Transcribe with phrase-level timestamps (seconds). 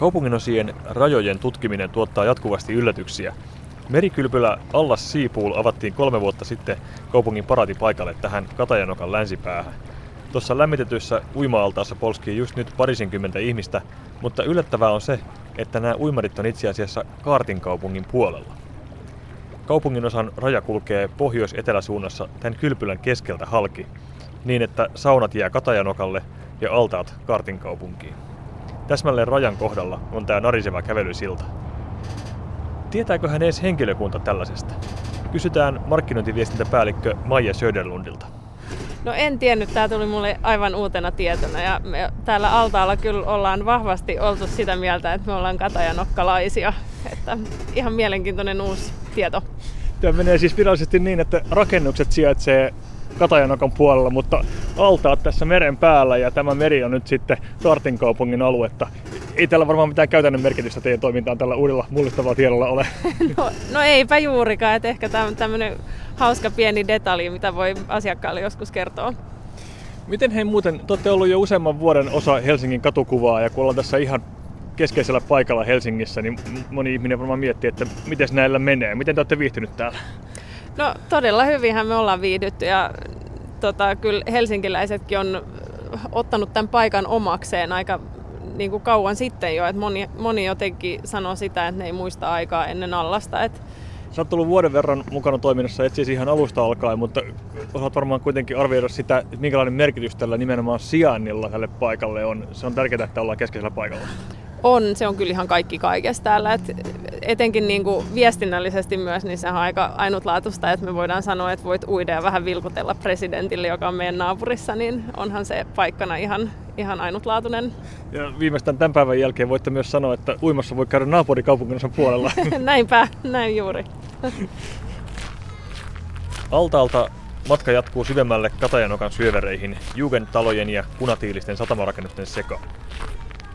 [0.00, 3.34] Kaupunginosien rajojen tutkiminen tuottaa jatkuvasti yllätyksiä.
[3.88, 6.76] Merikylpylä Allas Seapool avattiin kolme vuotta sitten
[7.12, 9.74] kaupungin paratipaikalle tähän Katajanokan länsipäähän.
[10.32, 13.80] Tuossa lämmitetyssä uima-altaassa polskii just nyt parisenkymmentä ihmistä,
[14.22, 15.20] mutta yllättävää on se,
[15.58, 18.54] että nämä uimarit on itse asiassa Kaartin kaupungin puolella.
[19.66, 23.86] Kaupungin osan raja kulkee pohjois-eteläsuunnassa tämän kylpylän keskeltä halki,
[24.44, 26.22] niin että saunat jää Katajanokalle
[26.60, 28.29] ja altaat Kaartin kaupunkiin.
[28.90, 31.44] Täsmälleen rajan kohdalla on tämä nariseva kävelysilta.
[32.90, 34.74] Tietääköhän edes henkilökunta tällaisesta?
[35.32, 38.26] Kysytään markkinointiviestintäpäällikkö Maija Söderlundilta.
[39.04, 43.64] No en tiennyt, tämä tuli mulle aivan uutena tietona ja me täällä altaalla kyllä ollaan
[43.64, 46.72] vahvasti oltu sitä mieltä, että me ollaan katajanokkalaisia.
[47.12, 47.38] Että
[47.74, 49.42] ihan mielenkiintoinen uusi tieto.
[50.00, 52.74] Tämä menee siis virallisesti niin, että rakennukset sijaitsee
[53.18, 54.44] Katajanokan puolella, mutta
[54.76, 58.86] altaat tässä meren päällä ja tämä meri on nyt sitten Tartin kaupungin aluetta.
[59.36, 62.86] Ei tällä varmaan mitään käytännön merkitystä teidän toimintaan tällä uudella mullistavalla tiedolla ole.
[63.36, 65.76] No, no eipä juurikaan, että ehkä tämmöinen
[66.16, 69.12] hauska pieni detalji, mitä voi asiakkaalle joskus kertoa.
[70.06, 73.76] Miten hei muuten, te olette ollut jo useamman vuoden osa Helsingin katukuvaa ja kun ollaan
[73.76, 74.22] tässä ihan
[74.76, 76.38] keskeisellä paikalla Helsingissä, niin
[76.70, 78.94] moni ihminen varmaan miettii, että miten näillä menee.
[78.94, 79.98] Miten te olette viihtynyt täällä?
[80.76, 82.90] No todella hyvinhän me ollaan viihdytty ja
[83.60, 85.42] tota, kyllä helsinkiläisetkin on
[86.12, 88.00] ottanut tämän paikan omakseen aika
[88.56, 89.66] niin kuin kauan sitten jo.
[89.66, 93.42] Että moni, moni jotenkin sanoo sitä, että ne ei muista aikaa ennen allasta.
[93.42, 93.60] Että
[94.10, 97.20] Sä oot ollut vuoden verran mukana toiminnassa, et siis ihan alusta alkaen, mutta
[97.74, 102.48] osaat varmaan kuitenkin arvioida sitä, minkälainen merkitys tällä nimenomaan sijainnilla tälle paikalle on.
[102.52, 104.06] Se on tärkeää, että ollaan keskeisellä paikalla.
[104.62, 106.52] On, se on kyllä ihan kaikki kaikesta täällä.
[106.52, 106.62] Et
[107.22, 111.64] etenkin niin kuin viestinnällisesti myös, niin se on aika ainutlaatuista, että me voidaan sanoa, että
[111.64, 116.50] voit uida ja vähän vilkutella presidentille, joka on meidän naapurissa, niin onhan se paikkana ihan,
[116.76, 117.72] ihan ainutlaatuinen.
[118.12, 122.32] Ja viimeistään tämän päivän jälkeen voitte myös sanoa, että uimassa voi käydä naapurikaupungin puolella.
[122.58, 123.84] Näinpä, näin juuri.
[126.50, 127.10] Altaalta
[127.48, 132.62] matka jatkuu syvemmälle Katajanokan syövereihin, Jugendtalojen ja punatiilisten satamarakennusten sekaan.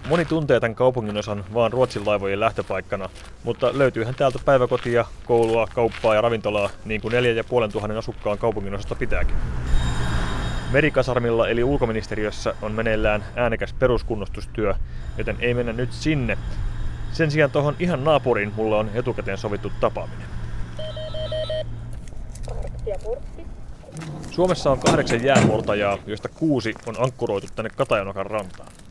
[0.10, 3.10] Moni tuntee tämän kaupungin osan vaan Ruotsin laivojen lähtöpaikkana,
[3.44, 9.36] mutta löytyyhän täältä päiväkotia, koulua, kauppaa ja ravintolaa, niin kuin 4500 asukkaan kaupungin osasta pitääkin.
[10.72, 14.74] Merikasarmilla eli ulkoministeriössä on meneillään äänekäs peruskunnostustyö,
[15.18, 16.38] joten ei mennä nyt sinne.
[17.14, 20.28] Sen sijaan tuohon ihan naapuriin mulla on etukäteen sovittu tapaaminen.
[24.32, 28.85] Suomessa on kahdeksan jäänmurtajaa, joista kuusi on ankkuroitu tänne Katajanokan rantaan.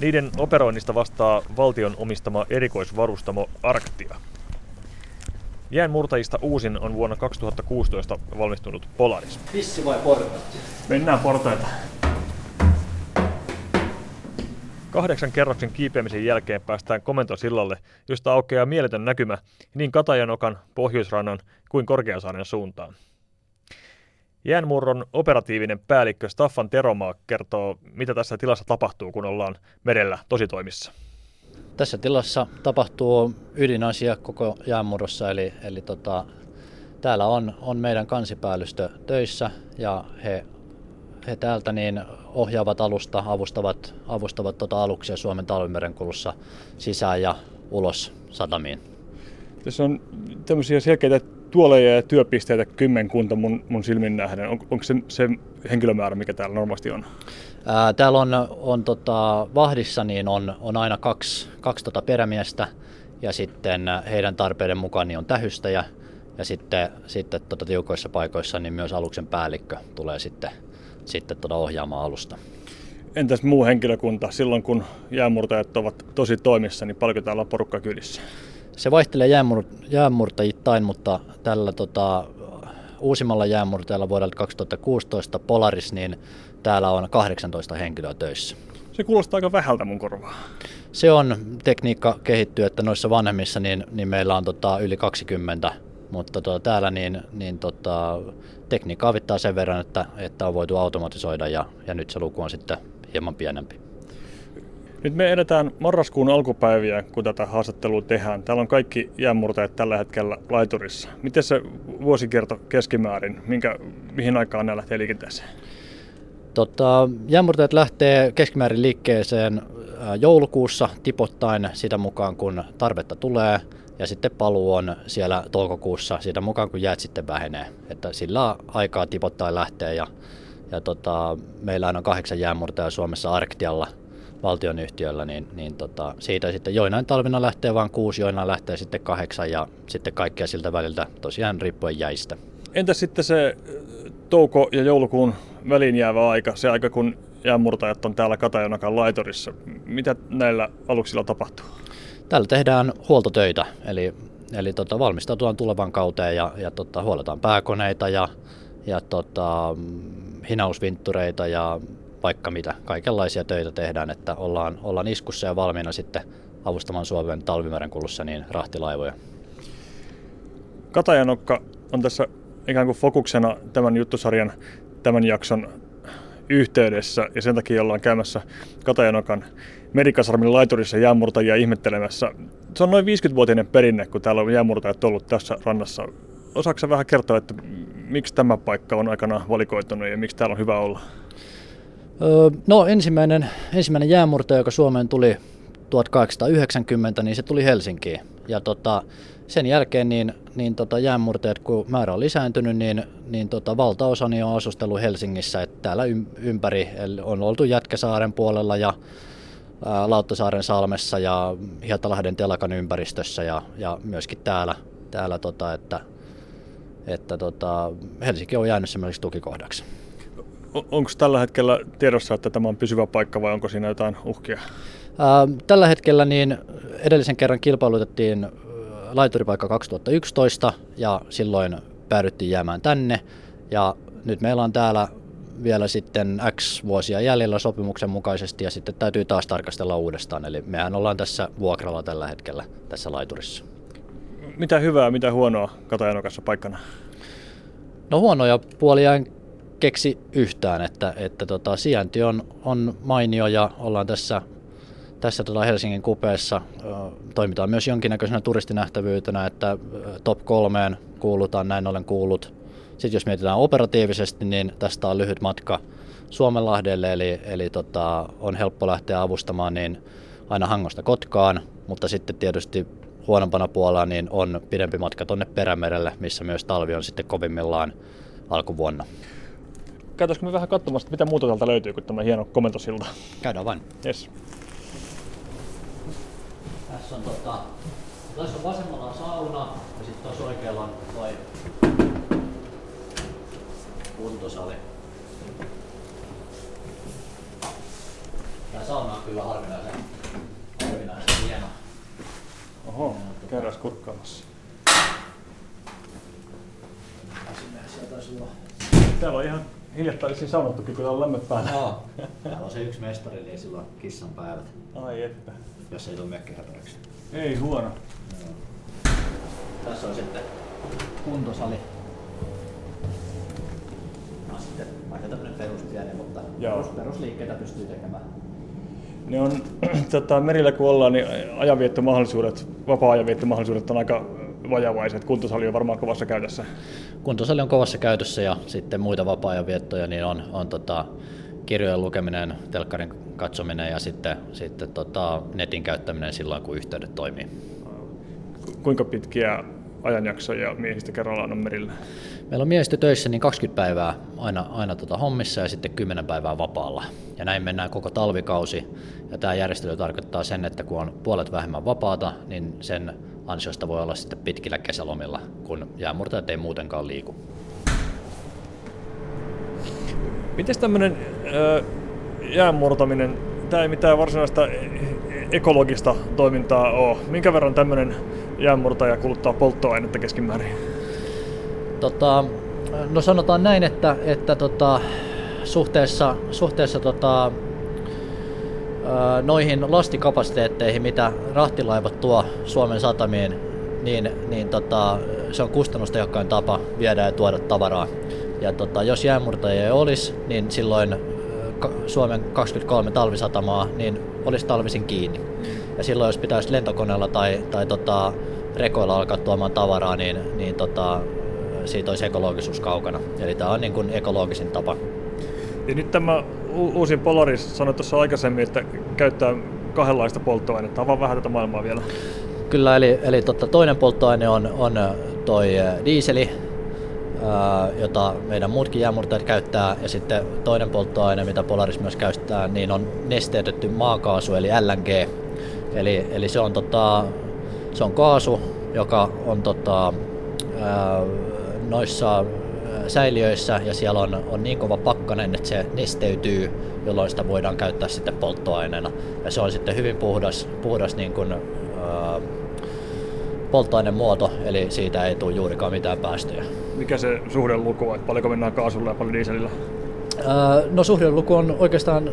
[0.00, 4.16] Niiden operoinnista vastaa valtion omistama erikoisvarustamo Arktia.
[5.70, 9.38] Jäänmurtajista uusin on vuonna 2016 valmistunut Polaris.
[9.52, 10.42] Pissi vai portaat?
[10.88, 11.66] Mennään portaita.
[14.90, 17.78] Kahdeksan kerroksen kiipeämisen jälkeen päästään komentosillalle,
[18.08, 19.38] josta aukeaa mieletön näkymä
[19.74, 21.38] niin Katajanokan, Pohjoisrannan
[21.68, 22.94] kuin Korkeasaaren suuntaan.
[24.44, 30.92] Jäänmurron operatiivinen päällikkö Staffan Teromaa kertoo, mitä tässä tilassa tapahtuu, kun ollaan merellä tositoimissa.
[31.76, 36.24] Tässä tilassa tapahtuu ydinasia koko jäänmurrossa, eli, eli tota,
[37.00, 40.44] täällä on, on meidän kansipäällystö töissä ja he,
[41.26, 42.02] he täältä niin
[42.34, 46.34] ohjaavat alusta, avustavat, avustavat tota aluksia Suomen talvimerenkulussa
[46.78, 47.34] sisään ja
[47.70, 48.80] ulos satamiin.
[49.64, 50.00] Tässä on
[50.46, 51.20] tämmöisiä selkeitä
[51.52, 54.48] tuoleja ja työpisteitä kymmenkunta mun, mun silmin nähden.
[54.48, 55.28] On, onko se se
[55.70, 57.04] henkilömäärä, mikä täällä normaalisti on?
[57.66, 58.30] Ää, täällä on,
[58.60, 62.68] on tota, vahdissa niin on, on aina kaksi, kaksi tota perämiestä
[63.22, 65.84] ja sitten heidän tarpeiden mukaan niin on tähystäjä
[66.38, 70.50] ja sitten, sitten tota, tiukoissa paikoissa niin myös aluksen päällikkö tulee sitten,
[71.04, 72.38] sitten tota, ohjaamaan alusta.
[73.16, 78.22] Entäs muu henkilökunta silloin, kun jäämurtajat ovat tosi toimissa, niin paljonko täällä on porukka kylissä?
[78.76, 82.24] Se vaihtelee jäämur, jäämurtajittain, mutta tällä tota,
[83.00, 86.18] uusimmalla jäämurtajalla vuodelta 2016 Polaris, niin
[86.62, 88.56] täällä on 18 henkilöä töissä.
[88.92, 90.34] Se kuulostaa aika vähältä mun korvaa.
[90.92, 95.72] Se on, tekniikka kehittyy, että noissa vanhemmissa niin, niin meillä on tota, yli 20,
[96.10, 98.20] mutta tota, täällä niin, niin tota,
[98.68, 102.50] tekniikka avittaa sen verran, että, että on voitu automatisoida ja, ja nyt se luku on
[102.50, 102.78] sitten
[103.12, 103.80] hieman pienempi.
[105.02, 108.42] Nyt me edetään marraskuun alkupäiviä, kun tätä haastattelua tehdään.
[108.42, 111.08] Täällä on kaikki jäänmurtajat tällä hetkellä laiturissa.
[111.22, 111.60] Miten se
[112.02, 113.76] vuosikierto keskimäärin, minkä,
[114.12, 115.48] mihin aikaan ne lähtee liikenteeseen?
[116.54, 119.62] Tota, jäänmurtajat lähtee keskimäärin liikkeeseen
[120.20, 123.60] joulukuussa tipoittain sitä mukaan, kun tarvetta tulee.
[123.98, 127.66] Ja sitten paluu on siellä toukokuussa sitä mukaan, kun jäät sitten vähenee.
[127.90, 130.06] Että sillä aikaa tipottain lähtee ja,
[130.70, 133.86] ja tota, meillä on kahdeksan jäänmurtajaa Suomessa Arktialla–
[134.42, 139.50] valtionyhtiöllä, niin, niin tota, siitä sitten joinain talvina lähtee vain kuusi, joinain lähtee sitten kahdeksan
[139.50, 142.36] ja sitten kaikkea siltä väliltä tosiaan riippuen jäistä.
[142.74, 143.56] Entä sitten se
[144.30, 145.34] touko- ja joulukuun
[145.68, 149.52] väliin jäävä aika, se aika kun jäänmurtajat on täällä Katajonakan laitorissa.
[149.84, 151.66] Mitä näillä aluksilla tapahtuu?
[152.28, 154.14] Täällä tehdään huoltotöitä, eli,
[154.52, 158.28] eli tota, valmistaututaan tulevan kauteen ja, ja tota, huoletaan pääkoneita ja,
[158.86, 159.76] ja tota,
[160.48, 161.80] hinausvinttureita ja
[162.22, 162.74] vaikka mitä.
[162.84, 166.22] Kaikenlaisia töitä tehdään, että ollaan, ollaan iskussa ja valmiina sitten
[166.64, 169.12] avustamaan Suomen talvimeren kulussa niin rahtilaivoja.
[170.92, 172.26] Katajanokka on tässä
[172.68, 174.52] ikään kuin fokuksena tämän juttusarjan
[175.02, 175.68] tämän jakson
[176.48, 178.40] yhteydessä ja sen takia ollaan käymässä
[178.84, 179.44] Katajanokan
[179.92, 182.32] Merikasarmin laiturissa jäänmurtajia ihmettelemässä.
[182.76, 186.04] Se on noin 50-vuotinen perinne, kun täällä on jäänmurtajat ollut tässä rannassa.
[186.54, 187.54] Osaatko vähän kertoa, että
[188.08, 191.00] miksi tämä paikka on aikana valikoitunut ja miksi täällä on hyvä olla?
[192.66, 195.36] No ensimmäinen, ensimmäinen jäämurtaja, joka Suomeen tuli
[195.90, 198.20] 1890, niin se tuli Helsinkiin.
[198.48, 199.02] Ja tota,
[199.46, 204.44] sen jälkeen niin, niin tota jäänmurtajat, kun määrä on lisääntynyt, niin, niin tota, valtaosa niin
[204.44, 205.62] on asustellut Helsingissä.
[205.62, 206.04] Että täällä
[206.36, 206.88] ympäri
[207.22, 208.94] on oltu Jätkäsaaren puolella ja
[210.06, 214.74] Lauttasaaren salmessa ja Hietalahden telakan ympäristössä ja, ja myöskin täällä,
[215.10, 216.00] täällä tota, että,
[217.06, 219.84] että tota, Helsinki on jäänyt semmoiseksi tukikohdaksi.
[220.74, 224.60] Onko tällä hetkellä tiedossa, että tämä on pysyvä paikka vai onko siinä jotain uhkia?
[225.66, 226.58] Tällä hetkellä niin
[226.98, 228.46] edellisen kerran kilpailutettiin
[229.12, 231.76] laituripaikka 2011 ja silloin
[232.08, 233.20] päädyttiin jäämään tänne.
[233.70, 235.08] Ja nyt meillä on täällä
[235.62, 240.44] vielä sitten X vuosia jäljellä sopimuksen mukaisesti ja sitten täytyy taas tarkastella uudestaan.
[240.44, 243.64] Eli mehän ollaan tässä vuokralla tällä hetkellä tässä laiturissa.
[244.56, 246.78] Mitä hyvää, mitä huonoa Katajanokassa paikkana?
[248.10, 249.41] No huonoja puolia en
[249.82, 254.42] keksi yhtään, että, että tota, sijainti on, on mainio ja ollaan tässä
[255.20, 256.60] tässä tota Helsingin kupeessa
[257.34, 259.78] toimitaan myös jonkinnäköisenä turistinähtävyytenä, että
[260.24, 262.54] top kolmeen kuulutaan, näin ollen kuulut.
[262.98, 265.80] Sitten jos mietitään operatiivisesti, niin tästä on lyhyt matka
[266.30, 270.04] Suomenlahdelle, eli, eli tota, on helppo lähteä avustamaan niin
[270.48, 272.86] aina Hangosta Kotkaan, mutta sitten tietysti
[273.26, 277.92] huonompana puolella niin on pidempi matka tuonne Perämerelle, missä myös talvi on sitten kovimmillaan
[278.50, 279.04] alkuvuonna.
[280.16, 283.06] Käytäisikö me vähän katsomassa, mitä muuta täältä löytyy kuin tämä hieno komentosilta?
[283.42, 283.82] Käydään vain.
[284.06, 284.30] Yes.
[286.92, 287.58] Tässä on tota,
[288.36, 289.58] tässä on vasemmalla on sauna
[289.98, 291.30] ja sitten tuossa oikealla on toi
[294.16, 294.74] kuntosali.
[298.72, 300.04] Tää sauna on kyllä harvinaisen,
[300.82, 301.66] harvinaisen hieno.
[302.86, 303.16] Oho,
[303.50, 304.44] kerras kurkkaamassa.
[309.20, 309.64] Täällä on ihan
[309.96, 311.70] hiljattain saunattukin, kun täällä on lämmöt päällä.
[311.70, 312.02] Joo.
[312.44, 314.64] Täällä on se yksi mestari, niin sillä on kissan päivät.
[314.94, 315.52] Ai että.
[315.90, 316.96] Jos ei tule mökkihätäräksi.
[317.32, 317.88] Ei huono.
[318.40, 318.48] Joo.
[319.84, 320.42] Tässä on sitten
[321.24, 321.74] kuntosali.
[324.52, 328.22] No, sitten aika tämmönen peruspieni, mutta perus, perusliikkeitä pystyy tekemään.
[329.26, 329.52] Ne on,
[330.10, 331.26] tota, merillä kun ollaan, niin
[331.58, 334.24] ajanviettomahdollisuudet, vapaa-ajanviettomahdollisuudet on aika
[334.70, 335.24] vajavaiset.
[335.24, 336.64] Kuntosali on varmaan kovassa käytössä.
[337.22, 341.04] Kuntosali on kovassa käytössä ja sitten muita vapaa-ajanviettoja niin on, on tota,
[341.66, 347.46] kirjojen lukeminen, telkkarin katsominen ja sitten, sitten tota, netin käyttäminen silloin, kun yhteydet toimii.
[348.82, 349.64] Kuinka pitkiä
[350.02, 351.92] ajanjaksoja miehistä kerrallaan on merillä?
[352.50, 356.58] Meillä on miehistö töissä niin 20 päivää aina, aina tota hommissa ja sitten 10 päivää
[356.58, 357.04] vapaalla.
[357.38, 358.84] Ja näin mennään koko talvikausi.
[359.30, 363.14] Ja tämä järjestely tarkoittaa sen, että kun on puolet vähemmän vapaata, niin sen
[363.46, 367.34] ansiosta voi olla sitten pitkillä kesälomilla, kun jäämurtajat ei muutenkaan liiku.
[370.56, 371.16] Miten tämmöinen
[372.42, 373.38] jäänmurtaminen,
[373.70, 374.68] tämä ei mitään varsinaista
[375.52, 377.16] ekologista toimintaa ole.
[377.28, 378.14] Minkä verran tämmöinen
[378.58, 380.72] jäänmurtaja kuluttaa polttoainetta keskimäärin?
[382.00, 382.44] Tota,
[383.10, 385.00] no sanotaan näin, että, että tota,
[385.64, 387.52] suhteessa, suhteessa tota,
[389.42, 393.54] noihin lastikapasiteetteihin, mitä rahtilaivat tuo Suomen satamiin,
[394.02, 395.18] niin, niin tota,
[395.52, 398.06] se on kustannustehokkain tapa viedä ja tuoda tavaraa.
[398.60, 401.16] Ja tota, jos jäänmurtajia ei olisi, niin silloin
[402.06, 405.40] Suomen 23 talvisatamaa niin olisi talvisin kiinni.
[405.98, 408.32] Ja silloin jos pitäisi lentokoneella tai, tai tota,
[408.76, 411.20] rekoilla alkaa tuomaan tavaraa, niin, niin tota,
[411.84, 413.20] siitä olisi ekologisuus kaukana.
[413.40, 414.96] Eli tämä on niin kuin ekologisin tapa.
[415.88, 416.42] Ja nyt tämä
[416.74, 418.84] uusin Polaris sanoi tuossa aikaisemmin, että
[419.16, 419.54] käyttää
[419.94, 421.02] kahdenlaista polttoainetta.
[421.02, 422.00] Avaa vähän tätä maailmaa vielä.
[422.70, 424.98] Kyllä, eli, eli totta, toinen polttoaine on, on
[425.44, 425.68] toi
[426.04, 426.50] diiseli,
[428.00, 433.08] jota meidän muutkin jäänmurtajat käyttää, ja sitten toinen polttoaine, mitä Polaris myös käyttää, niin on
[433.26, 435.08] nesteytetty maakaasu, eli LNG.
[435.94, 437.24] Eli, eli se, on, tota,
[437.92, 438.60] se on kaasu,
[438.94, 440.12] joka on tota,
[441.88, 442.44] noissa
[443.08, 446.70] säiliöissä ja siellä on, on niin kova pakkanen, että se nesteytyy,
[447.06, 449.10] jolloin sitä voidaan käyttää sitten polttoaineena.
[449.44, 452.40] Ja se on sitten hyvin puhdas, puhdas niin kuin, ää,
[453.70, 456.64] polttoainemuoto, eli siitä ei tule juurikaan mitään päästöjä.
[456.96, 459.70] Mikä se suhdeluku on, paljonko mennään kaasulla ja paljon dieselillä?
[460.46, 462.30] Ää, no suhdeluku on oikeastaan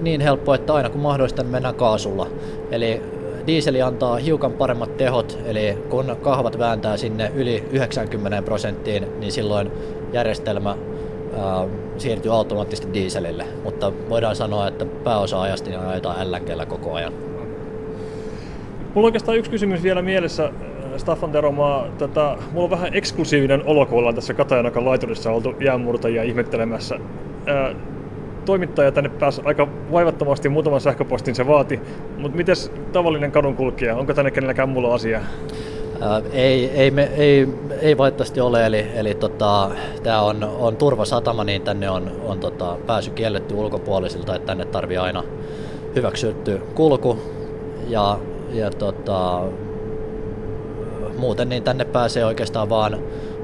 [0.00, 2.26] niin helppo, että aina kun mahdollista, niin mennään kaasulla.
[2.70, 3.02] Eli
[3.46, 9.70] Dieseli antaa hiukan paremmat tehot, eli kun kahvat vääntää sinne yli 90 prosenttiin, niin silloin
[10.12, 11.66] järjestelmä ää,
[11.98, 13.44] siirtyy automaattisesti dieselille.
[13.64, 17.12] Mutta voidaan sanoa, että pääosa ajasta niin ajetaan LNGllä koko ajan.
[18.94, 20.52] Mulla on oikeastaan yksi kysymys vielä mielessä.
[20.96, 26.22] Staffan Teromaa, tota, mulla on vähän eksklusiivinen olo, kun ollaan tässä Katajanakan laiturissa oltu jäänmurtajia
[26.22, 26.98] ihmettelemässä.
[27.46, 27.74] Ää,
[28.44, 31.80] toimittaja tänne pääsi aika vaivattomasti, muutaman sähköpostin se vaati,
[32.18, 32.56] mutta miten
[32.92, 35.22] tavallinen kadunkulkija, onko tänne kenelläkään mulla asiaa?
[36.32, 37.48] Ei, ei, me, ei,
[37.80, 39.70] ei valitettavasti ole, eli, eli tota,
[40.02, 44.96] tämä on, on turvasatama, niin tänne on, on tota, pääsy kielletty ulkopuolisilta, että tänne tarvii
[44.96, 45.24] aina
[45.94, 47.18] hyväksytty kulku.
[47.88, 48.18] Ja,
[48.52, 49.42] ja tota,
[51.18, 52.98] muuten niin tänne pääsee oikeastaan vaan,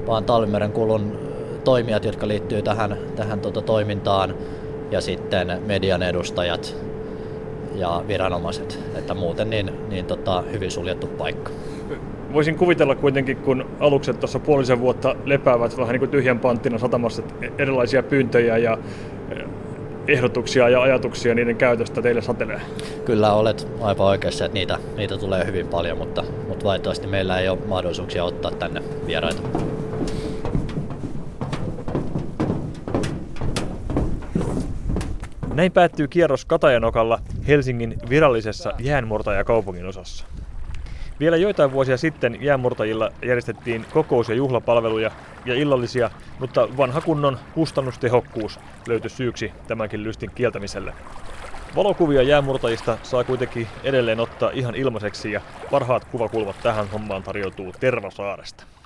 [0.07, 1.19] vaan Talvimeren kulun
[1.63, 4.35] toimijat, jotka liittyy tähän, tähän tota, toimintaan.
[4.91, 6.75] Ja sitten median edustajat
[7.75, 11.51] ja viranomaiset, että muuten niin, niin tota, hyvin suljettu paikka.
[12.37, 17.21] Voisin kuvitella kuitenkin, kun alukset tuossa puolisen vuotta lepäävät vähän niin kuin tyhjän panttina satamassa,
[17.21, 18.77] että erilaisia pyyntöjä ja
[19.31, 19.43] eh,
[20.07, 22.61] ehdotuksia ja ajatuksia niiden käytöstä teille satelee?
[23.05, 27.49] Kyllä olet aivan oikeassa, että niitä, niitä tulee hyvin paljon, mutta, mutta valitettavasti meillä ei
[27.49, 29.41] ole mahdollisuuksia ottaa tänne vieraita.
[35.53, 40.36] Näin päättyy kierros Katajanokalla Helsingin virallisessa jäänmurtajakaupungin osassa.
[41.19, 45.11] Vielä joitain vuosia sitten jäänmurtajilla järjestettiin kokous- ja juhlapalveluja
[45.45, 46.09] ja illallisia,
[46.39, 50.93] mutta vanha kunnon kustannustehokkuus löytyi syyksi tämänkin lystin kieltämiselle.
[51.75, 58.76] Valokuvia jäänmurtajista saa kuitenkin edelleen ottaa ihan ilmaiseksi ja parhaat kuvakulmat tähän hommaan tarjoutuu Tervasaaresta.